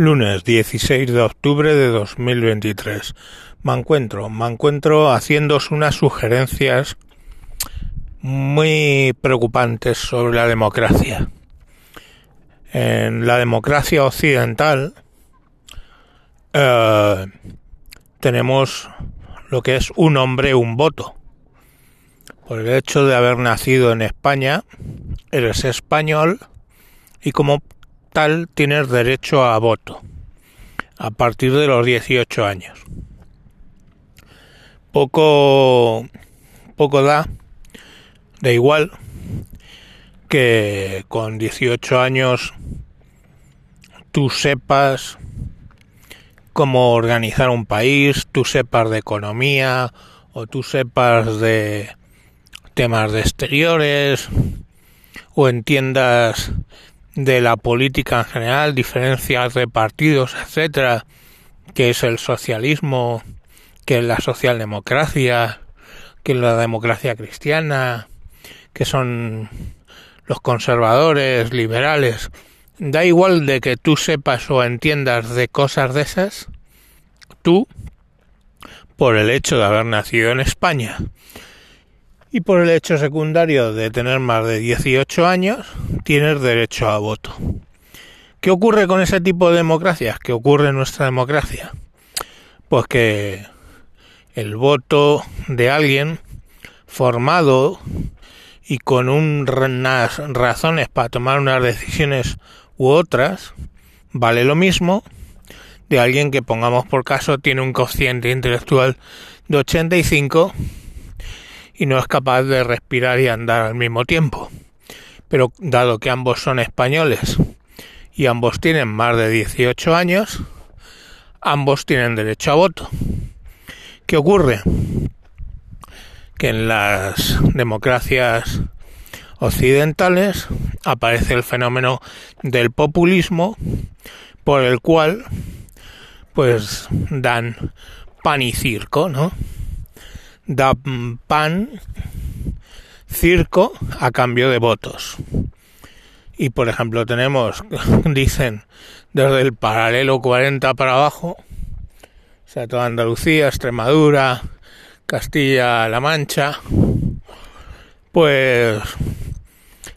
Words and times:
Lunes 0.00 0.44
16 0.44 1.12
de 1.12 1.20
octubre 1.20 1.74
de 1.74 1.88
2023. 1.88 3.14
Me 3.62 3.74
encuentro, 3.74 4.30
me 4.30 4.46
encuentro 4.46 5.12
haciéndos 5.12 5.70
unas 5.70 5.96
sugerencias 5.96 6.96
muy 8.22 9.12
preocupantes 9.20 9.98
sobre 9.98 10.34
la 10.34 10.46
democracia. 10.46 11.28
En 12.72 13.26
la 13.26 13.36
democracia 13.36 14.02
occidental 14.02 14.94
eh, 16.54 17.26
tenemos 18.20 18.88
lo 19.50 19.60
que 19.60 19.76
es 19.76 19.92
un 19.96 20.16
hombre, 20.16 20.54
un 20.54 20.78
voto. 20.78 21.14
Por 22.48 22.60
el 22.60 22.70
hecho 22.70 23.04
de 23.04 23.14
haber 23.14 23.36
nacido 23.36 23.92
en 23.92 24.00
España, 24.00 24.64
eres 25.30 25.66
español 25.66 26.40
y 27.22 27.32
como 27.32 27.60
tal 28.12 28.48
tienes 28.48 28.88
derecho 28.88 29.44
a 29.44 29.58
voto 29.58 30.02
a 30.98 31.10
partir 31.10 31.52
de 31.52 31.66
los 31.66 31.86
18 31.86 32.44
años. 32.44 32.78
Poco, 34.92 36.06
poco 36.76 37.02
da, 37.02 37.28
da 38.40 38.52
igual 38.52 38.90
que 40.28 41.04
con 41.08 41.38
18 41.38 42.00
años 42.00 42.52
tú 44.12 44.28
sepas 44.28 45.18
cómo 46.52 46.92
organizar 46.92 47.48
un 47.48 47.64
país, 47.64 48.26
tú 48.30 48.44
sepas 48.44 48.90
de 48.90 48.98
economía 48.98 49.92
o 50.32 50.46
tú 50.46 50.62
sepas 50.62 51.40
de 51.40 51.96
temas 52.74 53.12
de 53.12 53.20
exteriores 53.20 54.28
o 55.34 55.48
entiendas 55.48 56.52
de 57.24 57.40
la 57.40 57.56
política 57.56 58.18
en 58.20 58.24
general, 58.24 58.74
diferencias 58.74 59.54
de 59.54 59.68
partidos, 59.68 60.34
etcétera, 60.34 61.04
que 61.74 61.90
es 61.90 62.02
el 62.02 62.18
socialismo, 62.18 63.22
que 63.84 63.98
es 63.98 64.04
la 64.04 64.18
socialdemocracia, 64.18 65.60
que 66.22 66.32
es 66.32 66.38
la 66.38 66.56
democracia 66.56 67.14
cristiana, 67.14 68.08
que 68.72 68.84
son 68.84 69.48
los 70.26 70.40
conservadores, 70.40 71.52
liberales. 71.52 72.30
Da 72.78 73.04
igual 73.04 73.46
de 73.46 73.60
que 73.60 73.76
tú 73.76 73.96
sepas 73.96 74.50
o 74.50 74.64
entiendas 74.64 75.34
de 75.34 75.48
cosas 75.48 75.92
de 75.92 76.02
esas, 76.02 76.48
tú, 77.42 77.68
por 78.96 79.16
el 79.16 79.30
hecho 79.30 79.58
de 79.58 79.64
haber 79.64 79.86
nacido 79.86 80.30
en 80.30 80.40
España 80.40 80.98
y 82.32 82.42
por 82.42 82.60
el 82.60 82.70
hecho 82.70 82.96
secundario 82.96 83.72
de 83.72 83.90
tener 83.90 84.20
más 84.20 84.46
de 84.46 84.58
18 84.58 85.26
años, 85.26 85.66
tienes 86.04 86.40
derecho 86.40 86.88
a 86.88 86.98
voto. 86.98 87.34
¿Qué 88.40 88.50
ocurre 88.50 88.86
con 88.86 89.00
ese 89.00 89.20
tipo 89.20 89.50
de 89.50 89.56
democracias? 89.56 90.18
¿Qué 90.18 90.32
ocurre 90.32 90.68
en 90.68 90.76
nuestra 90.76 91.04
democracia? 91.04 91.72
Pues 92.68 92.86
que 92.86 93.44
el 94.34 94.56
voto 94.56 95.22
de 95.48 95.70
alguien 95.70 96.20
formado 96.86 97.80
y 98.64 98.78
con 98.78 99.08
unas 99.08 100.18
razones 100.32 100.88
para 100.88 101.08
tomar 101.08 101.40
unas 101.40 101.62
decisiones 101.62 102.38
u 102.76 102.88
otras 102.88 103.54
vale 104.12 104.44
lo 104.44 104.54
mismo 104.54 105.02
de 105.88 105.98
alguien 105.98 106.30
que 106.30 106.42
pongamos 106.42 106.86
por 106.86 107.02
caso 107.02 107.38
tiene 107.38 107.60
un 107.60 107.72
cociente 107.72 108.30
intelectual 108.30 108.96
de 109.48 109.58
85 109.58 110.52
y 111.80 111.86
no 111.86 111.98
es 111.98 112.06
capaz 112.06 112.42
de 112.42 112.62
respirar 112.62 113.20
y 113.20 113.28
andar 113.28 113.62
al 113.62 113.74
mismo 113.74 114.04
tiempo. 114.04 114.50
Pero 115.28 115.50
dado 115.56 115.98
que 115.98 116.10
ambos 116.10 116.42
son 116.42 116.58
españoles 116.58 117.38
y 118.12 118.26
ambos 118.26 118.60
tienen 118.60 118.86
más 118.86 119.16
de 119.16 119.30
18 119.30 119.96
años, 119.96 120.42
ambos 121.40 121.86
tienen 121.86 122.16
derecho 122.16 122.52
a 122.52 122.56
voto. 122.56 122.90
¿Qué 124.04 124.18
ocurre? 124.18 124.60
Que 126.36 126.50
en 126.50 126.68
las 126.68 127.38
democracias 127.54 128.60
occidentales 129.38 130.48
aparece 130.84 131.32
el 131.32 131.42
fenómeno 131.42 132.02
del 132.42 132.72
populismo 132.72 133.56
por 134.44 134.64
el 134.64 134.80
cual 134.80 135.24
pues 136.34 136.88
dan 136.90 137.72
pan 138.22 138.42
y 138.42 138.52
circo, 138.52 139.08
¿no? 139.08 139.32
Da 140.46 140.74
pan, 141.26 141.80
circo, 143.08 143.72
a 143.98 144.10
cambio 144.10 144.50
de 144.50 144.58
votos. 144.58 145.16
Y 146.36 146.50
por 146.50 146.68
ejemplo 146.68 147.06
tenemos, 147.06 147.62
dicen, 148.04 148.64
desde 149.12 149.40
el 149.42 149.54
paralelo 149.54 150.20
40 150.20 150.74
para 150.74 150.94
abajo, 150.94 151.36
o 151.38 152.52
sea, 152.52 152.66
toda 152.66 152.86
Andalucía, 152.86 153.48
Extremadura, 153.48 154.42
Castilla-La 155.06 156.00
Mancha, 156.00 156.60
pues 158.12 158.80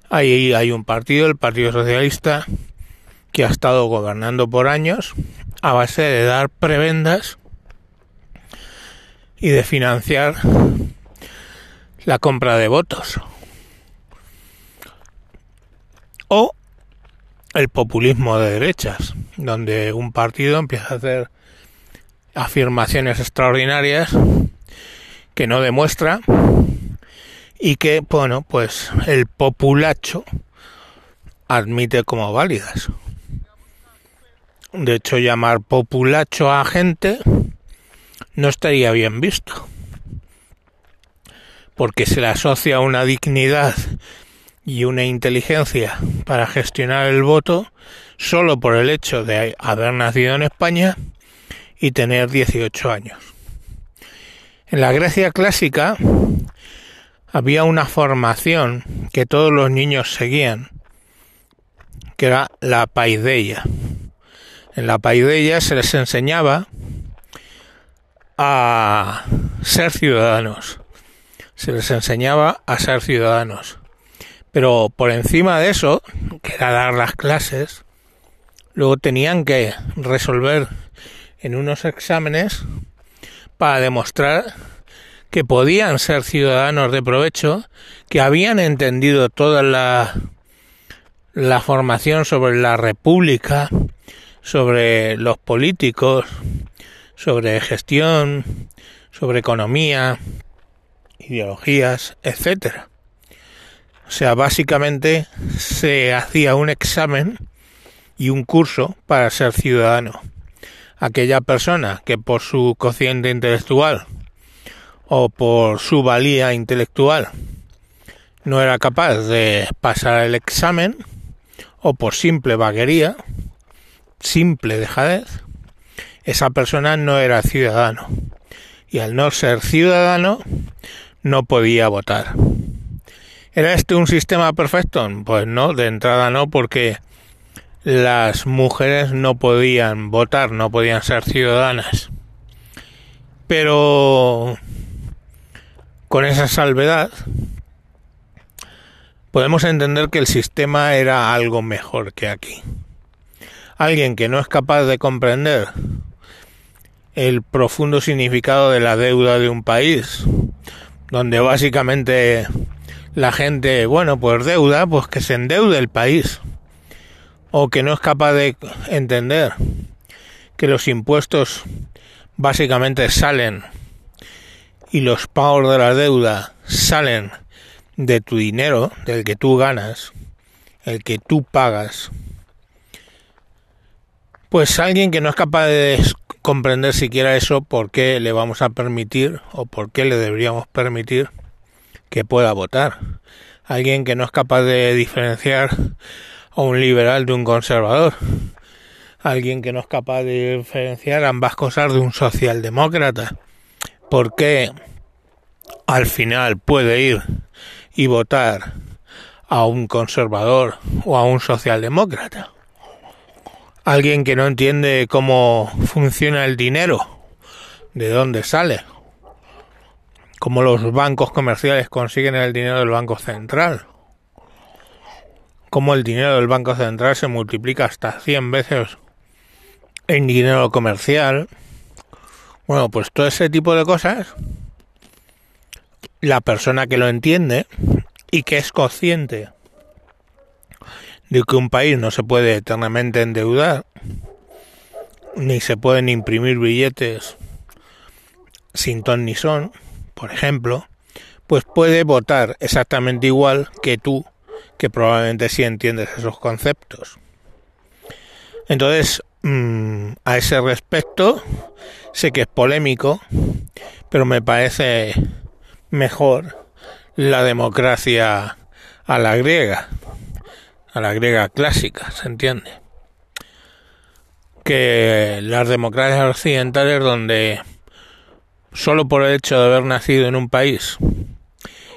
ahí 0.09 0.53
hay 0.53 0.71
un 0.71 0.85
partido, 0.85 1.27
el 1.27 1.37
Partido 1.37 1.71
Socialista, 1.71 2.45
que 3.31 3.43
ha 3.43 3.49
estado 3.49 3.85
gobernando 3.85 4.47
por 4.47 4.67
años 4.67 5.15
a 5.61 5.73
base 5.73 6.03
de 6.03 6.25
dar 6.25 6.49
prebendas 6.49 7.39
y 9.43 9.49
de 9.49 9.63
financiar 9.65 10.35
la 12.05 12.17
compra 12.17 12.55
de 12.55 12.69
votos. 12.69 13.19
O 16.29 16.55
el 17.53 17.67
populismo 17.67 18.39
de 18.39 18.51
derechas, 18.51 19.15
donde 19.35 19.91
un 19.91 20.13
partido 20.13 20.59
empieza 20.59 20.93
a 20.93 20.97
hacer 20.97 21.29
afirmaciones 22.33 23.19
extraordinarias 23.19 24.15
que 25.33 25.45
no 25.45 25.59
demuestra 25.59 26.21
y 27.59 27.75
que, 27.75 27.99
bueno, 27.99 28.43
pues 28.43 28.91
el 29.07 29.27
populacho 29.27 30.23
admite 31.49 32.05
como 32.05 32.31
válidas. 32.31 32.89
De 34.71 34.95
hecho, 34.95 35.17
llamar 35.17 35.59
populacho 35.59 36.49
a 36.49 36.63
gente 36.63 37.19
no 38.35 38.49
estaría 38.49 38.91
bien 38.91 39.21
visto, 39.21 39.67
porque 41.75 42.05
se 42.05 42.21
le 42.21 42.27
asocia 42.27 42.79
una 42.79 43.05
dignidad 43.05 43.75
y 44.65 44.85
una 44.85 45.03
inteligencia 45.03 45.97
para 46.25 46.47
gestionar 46.47 47.07
el 47.07 47.23
voto 47.23 47.71
solo 48.17 48.59
por 48.59 48.75
el 48.75 48.89
hecho 48.89 49.23
de 49.23 49.55
haber 49.59 49.93
nacido 49.93 50.35
en 50.35 50.43
España 50.43 50.97
y 51.79 51.91
tener 51.91 52.29
18 52.29 52.91
años. 52.91 53.17
En 54.67 54.81
la 54.81 54.91
Grecia 54.91 55.31
clásica 55.31 55.97
había 57.31 57.63
una 57.63 57.85
formación 57.85 58.83
que 59.11 59.25
todos 59.25 59.51
los 59.51 59.69
niños 59.69 60.13
seguían, 60.13 60.69
que 62.15 62.27
era 62.27 62.47
la 62.61 62.87
paideia. 62.87 63.63
En 64.75 64.87
la 64.87 64.97
paideia 64.97 65.61
se 65.61 65.75
les 65.75 65.93
enseñaba 65.93 66.67
a 68.45 69.25
ser 69.61 69.91
ciudadanos. 69.91 70.79
Se 71.55 71.71
les 71.71 71.89
enseñaba 71.91 72.61
a 72.65 72.77
ser 72.77 73.01
ciudadanos. 73.01 73.79
Pero 74.51 74.91
por 74.95 75.11
encima 75.11 75.59
de 75.59 75.69
eso, 75.69 76.01
que 76.41 76.55
era 76.55 76.71
dar 76.71 76.93
las 76.93 77.13
clases, 77.13 77.85
luego 78.73 78.97
tenían 78.97 79.45
que 79.45 79.73
resolver 79.95 80.67
en 81.39 81.55
unos 81.55 81.85
exámenes 81.85 82.63
para 83.57 83.79
demostrar 83.79 84.53
que 85.29 85.43
podían 85.45 85.97
ser 85.97 86.23
ciudadanos 86.23 86.91
de 86.91 87.01
provecho, 87.01 87.63
que 88.09 88.21
habían 88.21 88.59
entendido 88.59 89.29
toda 89.29 89.63
la, 89.63 90.13
la 91.33 91.61
formación 91.61 92.25
sobre 92.25 92.57
la 92.57 92.77
república, 92.77 93.69
sobre 94.41 95.17
los 95.17 95.37
políticos, 95.37 96.25
sobre 97.23 97.61
gestión, 97.61 98.43
sobre 99.11 99.39
economía, 99.39 100.19
ideologías, 101.19 102.17
etcétera. 102.21 102.89
O 104.05 104.11
sea, 104.11 104.35
básicamente 104.35 105.25
se 105.57 106.13
hacía 106.13 106.55
un 106.55 106.69
examen 106.69 107.37
y 108.17 108.29
un 108.29 108.43
curso 108.43 108.97
para 109.07 109.29
ser 109.29 109.53
ciudadano. 109.53 110.19
Aquella 110.97 111.39
persona 111.39 112.01
que 112.05 112.17
por 112.17 112.41
su 112.41 112.75
cociente 112.77 113.29
intelectual 113.29 114.05
o 115.07 115.29
por 115.29 115.79
su 115.79 116.03
valía 116.03 116.53
intelectual 116.53 117.29
no 118.43 118.61
era 118.61 118.77
capaz 118.79 119.19
de 119.19 119.69
pasar 119.79 120.23
el 120.25 120.35
examen 120.35 120.97
o 121.79 121.93
por 121.93 122.15
simple 122.15 122.57
vaguería, 122.57 123.15
simple 124.19 124.77
dejadez, 124.77 125.43
esa 126.23 126.49
persona 126.49 126.97
no 126.97 127.19
era 127.19 127.41
ciudadano 127.41 128.07
y 128.89 128.99
al 128.99 129.15
no 129.15 129.31
ser 129.31 129.61
ciudadano 129.61 130.39
no 131.21 131.43
podía 131.43 131.87
votar. 131.87 132.35
¿Era 133.53 133.73
este 133.73 133.95
un 133.95 134.07
sistema 134.07 134.53
perfecto? 134.53 135.07
Pues 135.25 135.47
no, 135.47 135.73
de 135.73 135.87
entrada 135.87 136.29
no, 136.29 136.49
porque 136.49 136.97
las 137.83 138.45
mujeres 138.45 139.11
no 139.11 139.35
podían 139.35 140.11
votar, 140.11 140.51
no 140.51 140.69
podían 140.69 141.03
ser 141.03 141.23
ciudadanas. 141.23 142.09
Pero 143.47 144.57
con 146.07 146.25
esa 146.25 146.47
salvedad 146.47 147.11
podemos 149.31 149.63
entender 149.63 150.09
que 150.09 150.19
el 150.19 150.27
sistema 150.27 150.95
era 150.95 151.33
algo 151.33 151.61
mejor 151.61 152.13
que 152.13 152.29
aquí. 152.29 152.61
Alguien 153.77 154.15
que 154.15 154.29
no 154.29 154.39
es 154.39 154.47
capaz 154.47 154.83
de 154.83 154.97
comprender 154.97 155.67
el 157.15 157.43
profundo 157.43 158.01
significado 158.01 158.71
de 158.71 158.79
la 158.79 158.97
deuda 158.97 159.39
de 159.39 159.49
un 159.49 159.63
país, 159.63 160.25
donde 161.11 161.39
básicamente 161.39 162.47
la 163.13 163.31
gente, 163.31 163.85
bueno, 163.85 164.19
pues 164.19 164.45
deuda, 164.45 164.87
pues 164.87 165.07
que 165.07 165.21
se 165.21 165.35
endeude 165.35 165.77
el 165.77 165.89
país, 165.89 166.41
o 167.51 167.69
que 167.69 167.83
no 167.83 167.93
es 167.93 167.99
capaz 167.99 168.33
de 168.33 168.55
entender 168.87 169.53
que 170.57 170.67
los 170.67 170.87
impuestos 170.87 171.63
básicamente 172.35 173.09
salen 173.09 173.63
y 174.91 175.01
los 175.01 175.27
pagos 175.27 175.71
de 175.71 175.77
la 175.77 175.93
deuda 175.93 176.53
salen 176.65 177.31
de 177.95 178.21
tu 178.21 178.37
dinero, 178.37 178.91
del 179.05 179.23
que 179.23 179.35
tú 179.35 179.57
ganas, 179.57 180.13
el 180.83 181.03
que 181.03 181.19
tú 181.19 181.43
pagas, 181.43 182.11
pues 184.49 184.79
alguien 184.79 185.11
que 185.11 185.21
no 185.21 185.29
es 185.29 185.35
capaz 185.35 185.67
de 185.67 185.95
comprender 186.43 186.93
siquiera 186.93 187.37
eso, 187.37 187.61
¿por 187.61 187.89
qué 187.89 188.19
le 188.19 188.33
vamos 188.33 188.61
a 188.61 188.69
permitir 188.69 189.41
o 189.53 189.65
por 189.65 189.91
qué 189.91 190.03
le 190.03 190.17
deberíamos 190.17 190.67
permitir 190.67 191.29
que 192.09 192.25
pueda 192.25 192.51
votar? 192.51 192.99
Alguien 193.63 194.03
que 194.03 194.15
no 194.15 194.25
es 194.25 194.31
capaz 194.31 194.61
de 194.63 194.93
diferenciar 194.93 195.69
a 196.51 196.61
un 196.61 196.79
liberal 196.81 197.25
de 197.25 197.33
un 197.33 197.45
conservador. 197.45 198.13
Alguien 199.19 199.61
que 199.61 199.71
no 199.71 199.79
es 199.79 199.87
capaz 199.87 200.23
de 200.23 200.57
diferenciar 200.57 201.23
ambas 201.23 201.55
cosas 201.55 201.93
de 201.93 201.99
un 201.99 202.11
socialdemócrata. 202.11 203.37
¿Por 204.09 204.35
qué 204.35 204.69
al 205.87 206.05
final 206.07 206.59
puede 206.59 207.01
ir 207.01 207.21
y 207.95 208.07
votar 208.07 208.73
a 209.47 209.65
un 209.65 209.87
conservador 209.87 210.75
o 211.05 211.17
a 211.17 211.23
un 211.23 211.39
socialdemócrata? 211.39 212.52
Alguien 213.83 214.23
que 214.23 214.35
no 214.35 214.47
entiende 214.47 215.07
cómo 215.09 215.71
funciona 215.87 216.45
el 216.45 216.55
dinero, 216.55 217.19
de 217.93 218.09
dónde 218.09 218.43
sale, 218.43 218.81
cómo 220.39 220.61
los 220.61 220.91
bancos 220.93 221.31
comerciales 221.31 221.89
consiguen 221.89 222.35
el 222.35 222.53
dinero 222.53 222.79
del 222.79 222.89
Banco 222.89 223.17
Central, 223.17 223.85
cómo 225.69 225.93
el 225.93 226.03
dinero 226.03 226.35
del 226.35 226.47
Banco 226.47 226.75
Central 226.75 227.15
se 227.15 227.27
multiplica 227.27 227.85
hasta 227.85 228.19
100 228.19 228.51
veces 228.51 228.97
en 230.07 230.27
dinero 230.27 230.71
comercial. 230.71 231.49
Bueno, 232.67 232.89
pues 232.89 233.11
todo 233.11 233.27
ese 233.27 233.49
tipo 233.49 233.75
de 233.75 233.83
cosas, 233.83 234.33
la 236.21 236.39
persona 236.39 236.87
que 236.87 236.97
lo 236.97 237.09
entiende 237.09 237.67
y 238.31 238.43
que 238.43 238.57
es 238.57 238.71
consciente 238.71 239.49
de 241.33 241.41
que 241.41 241.55
un 241.55 241.71
país 241.71 241.97
no 241.97 242.11
se 242.11 242.21
puede 242.21 242.57
eternamente 242.57 243.23
endeudar, 243.23 243.87
ni 245.35 245.61
se 245.61 245.77
pueden 245.77 246.07
imprimir 246.07 246.59
billetes 246.59 247.37
sin 248.75 249.01
ton 249.01 249.25
ni 249.25 249.33
son, 249.33 249.71
por 250.13 250.31
ejemplo, 250.31 250.87
pues 251.47 251.63
puede 251.63 252.03
votar 252.03 252.55
exactamente 252.59 253.25
igual 253.25 253.69
que 253.81 253.97
tú, 253.97 254.23
que 254.77 254.91
probablemente 254.91 255.49
sí 255.49 255.63
entiendes 255.63 256.09
esos 256.19 256.37
conceptos. 256.37 257.17
Entonces, 258.69 259.23
mm, 259.41 260.11
a 260.25 260.37
ese 260.37 260.61
respecto, 260.61 261.41
sé 262.11 262.29
que 262.29 262.41
es 262.41 262.47
polémico, 262.47 263.21
pero 264.09 264.25
me 264.25 264.43
parece 264.43 265.15
mejor 265.89 266.63
la 267.15 267.43
democracia 267.43 268.55
a 269.07 269.17
la 269.17 269.35
griega 269.35 269.89
a 270.93 271.01
la 271.01 271.13
griega 271.13 271.49
clásica, 271.49 272.11
¿se 272.11 272.27
entiende? 272.27 272.71
Que 274.63 275.39
las 275.41 275.67
democracias 275.67 276.29
occidentales 276.29 276.99
donde 276.99 277.61
solo 278.71 279.07
por 279.07 279.23
el 279.23 279.35
hecho 279.35 279.59
de 279.59 279.65
haber 279.65 279.83
nacido 279.83 280.27
en 280.27 280.35
un 280.35 280.49
país 280.49 280.97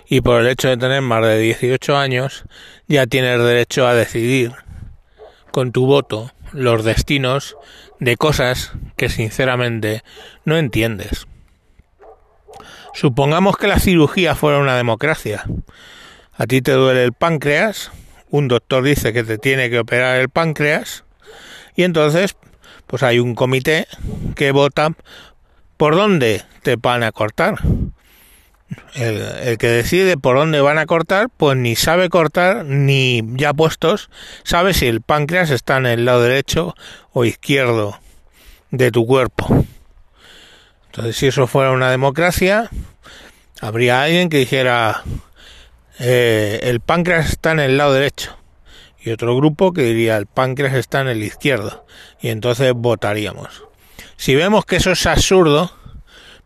y 0.09 0.21
por 0.21 0.41
el 0.41 0.49
hecho 0.49 0.69
de 0.69 0.77
tener 0.77 1.03
más 1.03 1.23
de 1.23 1.39
18 1.39 1.97
años 1.97 2.45
ya 2.87 3.07
tienes 3.07 3.39
derecho 3.39 3.87
a 3.87 3.95
decidir 3.95 4.53
con 5.51 5.73
tu 5.73 5.87
voto 5.87 6.33
los 6.53 6.85
destinos 6.85 7.57
de 7.99 8.17
cosas 8.17 8.73
que 8.97 9.09
sinceramente 9.09 10.03
no 10.45 10.57
entiendes. 10.57 11.27
Supongamos 12.95 13.57
que 13.59 13.67
la 13.67 13.79
cirugía 13.79 14.35
fuera 14.35 14.59
una 14.59 14.77
democracia. 14.77 15.45
A 16.33 16.47
ti 16.47 16.63
te 16.63 16.73
duele 16.73 17.05
el 17.05 17.13
páncreas 17.13 17.91
un 18.37 18.49
doctor 18.49 18.85
dice 18.85 19.13
que 19.13 19.25
te 19.25 19.39
tiene 19.39 19.71
que 19.71 19.79
operar 19.79 20.21
el 20.21 20.29
páncreas 20.29 21.05
y 21.75 21.85
entonces 21.85 22.37
pues 22.87 23.03
hay 23.03 23.19
un 23.19 23.35
comité 23.35 23.87
que 24.35 24.53
vota 24.53 24.93
por 25.77 25.97
dónde 25.97 26.43
te 26.63 26.77
van 26.77 27.03
a 27.03 27.13
cortar. 27.13 27.57
El, 28.95 29.59
que 29.59 29.69
decide 29.69 30.17
por 30.17 30.37
dónde 30.37 30.61
van 30.61 30.79
a 30.79 30.87
cortar, 30.87 31.29
pues 31.37 31.57
ni 31.57 31.77
sabe 31.77 32.09
cortar, 32.09 32.65
ni 32.65 33.23
ya 33.35 33.55
puestos, 33.55 34.11
sabe 34.43 34.75
si 34.75 34.87
el 34.87 35.03
páncreas 35.03 35.51
está 35.51 35.77
en 35.77 35.87
el 35.87 36.05
lado 36.05 36.23
derecho 36.23 36.75
o 37.13 37.25
izquierdo 37.25 38.01
de 38.71 38.91
tu 38.91 39.07
cuerpo. 39.07 39.65
Entonces, 40.87 41.17
si 41.17 41.29
eso 41.29 41.47
fuera 41.47 41.71
una 41.71 41.91
democracia, 41.91 42.69
habría 43.61 44.03
alguien 44.03 44.29
que 44.31 44.39
dijera, 44.39 45.05
eh, 45.99 46.61
el 46.63 46.81
páncreas 46.81 47.31
está 47.31 47.53
en 47.53 47.61
el 47.61 47.77
lado 47.77 47.93
derecho 47.93 48.37
y 49.01 49.11
otro 49.11 49.37
grupo 49.37 49.73
que 49.73 49.83
diría 49.83 50.17
el 50.17 50.27
páncreas 50.27 50.75
está 50.75 51.01
en 51.01 51.09
el 51.09 51.23
izquierdo 51.23 51.87
y 52.21 52.29
entonces 52.29 52.73
votaríamos. 52.75 53.65
Si 54.17 54.35
vemos 54.35 54.65
que 54.65 54.77
eso 54.77 54.93
es 54.93 55.07
absurdo, 55.07 55.71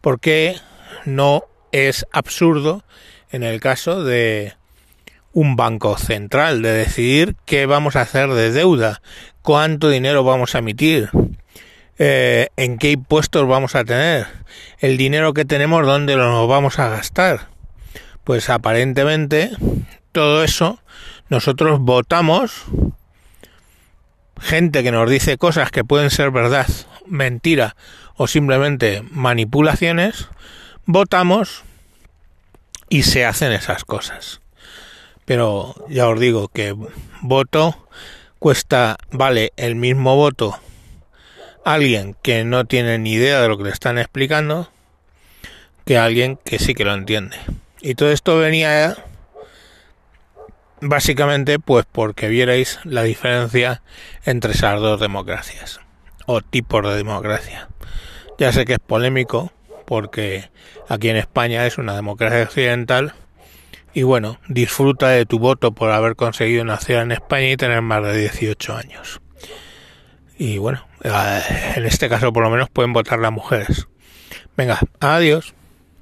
¿por 0.00 0.20
qué 0.20 0.56
no 1.04 1.44
es 1.72 2.06
absurdo 2.12 2.84
en 3.30 3.42
el 3.42 3.60
caso 3.60 4.04
de 4.04 4.54
un 5.32 5.56
banco 5.56 5.96
central, 5.96 6.62
de 6.62 6.72
decidir 6.72 7.36
qué 7.44 7.66
vamos 7.66 7.96
a 7.96 8.02
hacer 8.02 8.30
de 8.30 8.50
deuda, 8.50 9.00
cuánto 9.42 9.88
dinero 9.88 10.24
vamos 10.24 10.54
a 10.54 10.58
emitir, 10.58 11.10
eh, 11.98 12.48
en 12.56 12.78
qué 12.78 12.90
impuestos 12.90 13.46
vamos 13.46 13.74
a 13.74 13.84
tener, 13.84 14.26
el 14.80 14.96
dinero 14.96 15.32
que 15.32 15.44
tenemos, 15.44 15.86
dónde 15.86 16.16
lo 16.16 16.46
vamos 16.48 16.78
a 16.78 16.88
gastar? 16.88 17.48
Pues 18.24 18.50
aparentemente 18.50 19.50
todo 20.12 20.44
eso 20.44 20.80
nosotros 21.28 21.80
votamos 21.80 22.64
gente 24.40 24.82
que 24.82 24.90
nos 24.90 25.08
dice 25.08 25.38
cosas 25.38 25.70
que 25.70 25.84
pueden 25.84 26.10
ser 26.10 26.30
verdad, 26.30 26.66
mentira 27.06 27.76
o 28.16 28.26
simplemente 28.26 29.02
manipulaciones, 29.10 30.28
votamos 30.86 31.62
y 32.88 33.04
se 33.04 33.24
hacen 33.24 33.52
esas 33.52 33.84
cosas. 33.84 34.40
Pero 35.24 35.74
ya 35.88 36.08
os 36.08 36.18
digo 36.18 36.48
que 36.48 36.74
voto 37.20 37.88
cuesta, 38.38 38.96
vale 39.12 39.52
el 39.56 39.76
mismo 39.76 40.16
voto 40.16 40.58
alguien 41.64 42.16
que 42.22 42.44
no 42.44 42.64
tiene 42.64 42.98
ni 42.98 43.12
idea 43.12 43.40
de 43.40 43.48
lo 43.48 43.58
que 43.58 43.64
le 43.64 43.70
están 43.70 43.98
explicando 43.98 44.70
que 45.84 45.98
alguien 45.98 46.38
que 46.44 46.58
sí 46.58 46.74
que 46.74 46.84
lo 46.84 46.94
entiende. 46.94 47.36
Y 47.82 47.94
todo 47.94 48.10
esto 48.10 48.36
venía 48.38 48.96
básicamente 50.80 51.58
pues 51.58 51.86
porque 51.90 52.28
vierais 52.28 52.80
la 52.84 53.02
diferencia 53.02 53.82
entre 54.24 54.52
esas 54.52 54.80
dos 54.80 55.00
democracias 55.00 55.80
o 56.26 56.40
tipos 56.42 56.82
de 56.82 56.96
democracia. 56.96 57.68
Ya 58.38 58.52
sé 58.52 58.64
que 58.64 58.74
es 58.74 58.78
polémico 58.78 59.52
porque 59.86 60.50
aquí 60.88 61.08
en 61.08 61.16
España 61.16 61.66
es 61.66 61.78
una 61.78 61.94
democracia 61.94 62.42
occidental 62.42 63.14
y 63.92 64.02
bueno, 64.02 64.38
disfruta 64.48 65.08
de 65.08 65.26
tu 65.26 65.38
voto 65.38 65.72
por 65.72 65.90
haber 65.90 66.16
conseguido 66.16 66.64
nacer 66.64 66.98
en 66.98 67.12
España 67.12 67.50
y 67.50 67.56
tener 67.56 67.82
más 67.82 68.02
de 68.02 68.16
18 68.16 68.76
años. 68.76 69.20
Y 70.38 70.58
bueno, 70.58 70.86
eh, 71.02 71.40
en 71.76 71.86
este 71.86 72.08
caso 72.08 72.32
por 72.32 72.44
lo 72.44 72.50
menos 72.50 72.70
pueden 72.70 72.92
votar 72.92 73.18
las 73.18 73.32
mujeres. 73.32 73.88
Venga, 74.56 74.78
adiós. 75.00 75.54